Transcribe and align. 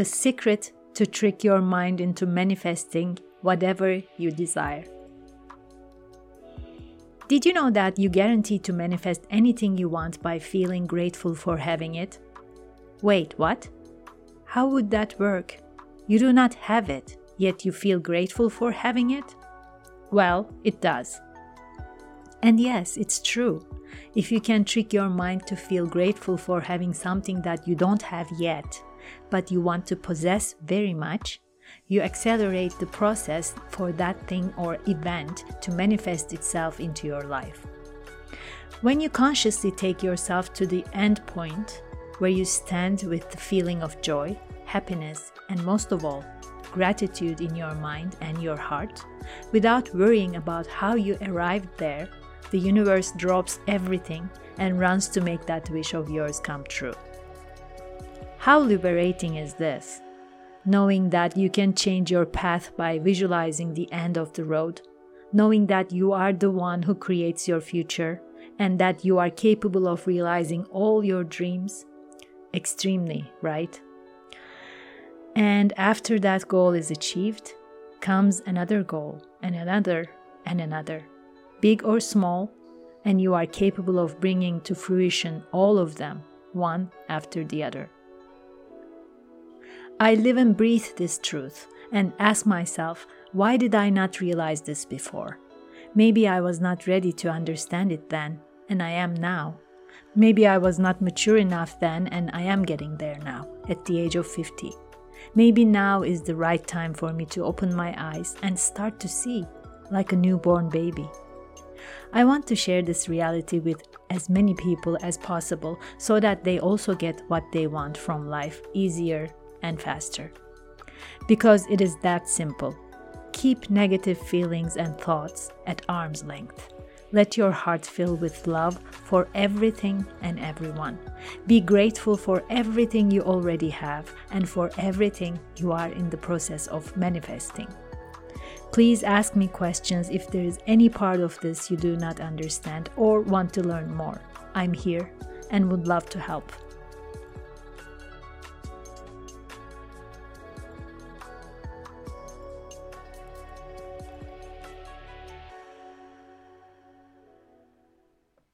the 0.00 0.04
secret 0.06 0.72
to 0.94 1.04
trick 1.04 1.44
your 1.44 1.60
mind 1.60 2.00
into 2.00 2.24
manifesting 2.24 3.18
whatever 3.42 4.00
you 4.16 4.30
desire. 4.30 4.82
Did 7.28 7.44
you 7.44 7.52
know 7.52 7.70
that 7.72 7.98
you 7.98 8.08
guarantee 8.08 8.58
to 8.60 8.72
manifest 8.72 9.26
anything 9.28 9.76
you 9.76 9.90
want 9.90 10.22
by 10.22 10.38
feeling 10.38 10.86
grateful 10.86 11.34
for 11.34 11.58
having 11.58 11.96
it? 11.96 12.18
Wait, 13.02 13.34
what? 13.36 13.68
How 14.46 14.66
would 14.68 14.90
that 14.90 15.20
work? 15.20 15.58
You 16.06 16.18
do 16.18 16.32
not 16.32 16.54
have 16.54 16.88
it, 16.88 17.18
yet 17.36 17.66
you 17.66 17.70
feel 17.70 17.98
grateful 17.98 18.48
for 18.48 18.72
having 18.72 19.10
it? 19.10 19.36
Well, 20.10 20.50
it 20.64 20.80
does. 20.80 21.20
And 22.42 22.58
yes, 22.58 22.96
it's 22.96 23.20
true. 23.20 23.66
If 24.14 24.32
you 24.32 24.40
can 24.40 24.64
trick 24.64 24.92
your 24.92 25.10
mind 25.10 25.46
to 25.46 25.56
feel 25.56 25.86
grateful 25.86 26.36
for 26.36 26.60
having 26.60 26.94
something 26.94 27.42
that 27.42 27.66
you 27.68 27.74
don't 27.74 28.02
have 28.02 28.28
yet, 28.38 28.82
but 29.28 29.50
you 29.50 29.60
want 29.60 29.86
to 29.86 29.96
possess 29.96 30.54
very 30.64 30.94
much, 30.94 31.40
you 31.86 32.00
accelerate 32.00 32.74
the 32.78 32.86
process 32.86 33.54
for 33.68 33.92
that 33.92 34.26
thing 34.26 34.52
or 34.56 34.78
event 34.86 35.44
to 35.60 35.72
manifest 35.72 36.32
itself 36.32 36.80
into 36.80 37.06
your 37.06 37.22
life. 37.22 37.66
When 38.82 39.00
you 39.00 39.10
consciously 39.10 39.70
take 39.70 40.02
yourself 40.02 40.52
to 40.54 40.66
the 40.66 40.84
end 40.94 41.24
point, 41.26 41.82
where 42.18 42.30
you 42.30 42.44
stand 42.44 43.02
with 43.02 43.30
the 43.30 43.36
feeling 43.36 43.82
of 43.82 44.00
joy, 44.02 44.38
happiness, 44.64 45.32
and 45.48 45.62
most 45.64 45.92
of 45.92 46.04
all, 46.04 46.24
gratitude 46.72 47.40
in 47.40 47.54
your 47.54 47.74
mind 47.74 48.16
and 48.20 48.42
your 48.42 48.56
heart, 48.56 49.04
without 49.52 49.94
worrying 49.94 50.36
about 50.36 50.66
how 50.66 50.94
you 50.94 51.18
arrived 51.22 51.68
there, 51.76 52.08
the 52.50 52.58
universe 52.58 53.12
drops 53.16 53.60
everything 53.68 54.28
and 54.58 54.78
runs 54.78 55.08
to 55.08 55.20
make 55.20 55.46
that 55.46 55.70
wish 55.70 55.94
of 55.94 56.10
yours 56.10 56.40
come 56.40 56.64
true. 56.64 56.94
How 58.38 58.58
liberating 58.58 59.36
is 59.36 59.54
this? 59.54 60.00
Knowing 60.64 61.10
that 61.10 61.36
you 61.36 61.50
can 61.50 61.74
change 61.74 62.10
your 62.10 62.26
path 62.26 62.76
by 62.76 62.98
visualizing 62.98 63.74
the 63.74 63.90
end 63.92 64.16
of 64.16 64.32
the 64.32 64.44
road, 64.44 64.82
knowing 65.32 65.66
that 65.66 65.92
you 65.92 66.12
are 66.12 66.32
the 66.32 66.50
one 66.50 66.82
who 66.82 66.94
creates 66.94 67.46
your 67.46 67.60
future 67.60 68.20
and 68.58 68.78
that 68.78 69.04
you 69.04 69.18
are 69.18 69.30
capable 69.30 69.88
of 69.88 70.06
realizing 70.06 70.64
all 70.66 71.04
your 71.04 71.24
dreams. 71.24 71.86
Extremely, 72.52 73.30
right? 73.40 73.80
And 75.36 75.72
after 75.76 76.18
that 76.18 76.48
goal 76.48 76.72
is 76.72 76.90
achieved, 76.90 77.54
comes 78.00 78.42
another 78.46 78.82
goal, 78.82 79.22
and 79.42 79.54
another, 79.54 80.06
and 80.46 80.60
another, 80.60 81.04
big 81.60 81.84
or 81.84 82.00
small, 82.00 82.50
and 83.04 83.20
you 83.20 83.34
are 83.34 83.46
capable 83.46 83.98
of 83.98 84.20
bringing 84.20 84.60
to 84.62 84.74
fruition 84.74 85.42
all 85.52 85.78
of 85.78 85.96
them, 85.96 86.22
one 86.52 86.90
after 87.08 87.44
the 87.44 87.62
other. 87.62 87.90
I 89.98 90.14
live 90.14 90.36
and 90.36 90.56
breathe 90.56 90.86
this 90.96 91.18
truth 91.18 91.66
and 91.92 92.12
ask 92.18 92.46
myself, 92.46 93.06
why 93.32 93.56
did 93.56 93.74
I 93.74 93.90
not 93.90 94.20
realize 94.20 94.62
this 94.62 94.84
before? 94.84 95.38
Maybe 95.94 96.26
I 96.26 96.40
was 96.40 96.60
not 96.60 96.86
ready 96.86 97.12
to 97.14 97.28
understand 97.28 97.92
it 97.92 98.08
then, 98.08 98.40
and 98.68 98.82
I 98.82 98.90
am 98.90 99.14
now. 99.14 99.58
Maybe 100.14 100.46
I 100.46 100.58
was 100.58 100.78
not 100.78 101.02
mature 101.02 101.36
enough 101.36 101.78
then, 101.80 102.06
and 102.08 102.30
I 102.32 102.42
am 102.42 102.64
getting 102.64 102.96
there 102.96 103.18
now, 103.24 103.48
at 103.68 103.84
the 103.84 104.00
age 104.00 104.16
of 104.16 104.26
50. 104.26 104.72
Maybe 105.34 105.64
now 105.64 106.02
is 106.02 106.22
the 106.22 106.34
right 106.34 106.66
time 106.66 106.94
for 106.94 107.12
me 107.12 107.26
to 107.26 107.44
open 107.44 107.74
my 107.74 107.94
eyes 107.98 108.36
and 108.42 108.58
start 108.58 108.98
to 109.00 109.08
see, 109.08 109.44
like 109.90 110.12
a 110.12 110.16
newborn 110.16 110.68
baby. 110.68 111.08
I 112.12 112.24
want 112.24 112.46
to 112.48 112.56
share 112.56 112.82
this 112.82 113.08
reality 113.08 113.60
with 113.60 113.82
as 114.10 114.28
many 114.28 114.54
people 114.54 114.98
as 115.02 115.16
possible 115.16 115.78
so 115.98 116.18
that 116.18 116.42
they 116.42 116.58
also 116.58 116.94
get 116.94 117.22
what 117.28 117.44
they 117.52 117.66
want 117.68 117.96
from 117.96 118.28
life 118.28 118.62
easier 118.74 119.28
and 119.62 119.80
faster. 119.80 120.32
Because 121.28 121.66
it 121.70 121.80
is 121.80 121.96
that 122.02 122.28
simple. 122.28 122.76
Keep 123.32 123.70
negative 123.70 124.18
feelings 124.18 124.76
and 124.76 124.98
thoughts 124.98 125.52
at 125.66 125.82
arm's 125.88 126.24
length. 126.24 126.68
Let 127.12 127.36
your 127.36 127.50
heart 127.50 127.86
fill 127.86 128.16
with 128.16 128.46
love 128.46 128.78
for 128.90 129.28
everything 129.34 130.04
and 130.22 130.38
everyone. 130.38 130.98
Be 131.46 131.60
grateful 131.60 132.16
for 132.16 132.44
everything 132.50 133.10
you 133.10 133.22
already 133.22 133.70
have 133.70 134.12
and 134.30 134.48
for 134.48 134.70
everything 134.78 135.38
you 135.56 135.72
are 135.72 135.88
in 135.88 136.10
the 136.10 136.16
process 136.16 136.66
of 136.68 136.96
manifesting. 136.96 137.68
Please 138.72 139.02
ask 139.02 139.34
me 139.34 139.48
questions 139.48 140.10
if 140.10 140.28
there 140.28 140.44
is 140.44 140.60
any 140.66 140.88
part 140.88 141.20
of 141.20 141.38
this 141.40 141.70
you 141.70 141.76
do 141.76 141.96
not 141.96 142.20
understand 142.20 142.88
or 142.96 143.20
want 143.20 143.52
to 143.54 143.62
learn 143.62 143.92
more. 143.92 144.20
I'm 144.54 144.72
here 144.72 145.10
and 145.50 145.70
would 145.70 145.88
love 145.88 146.08
to 146.10 146.20
help. 146.20 146.52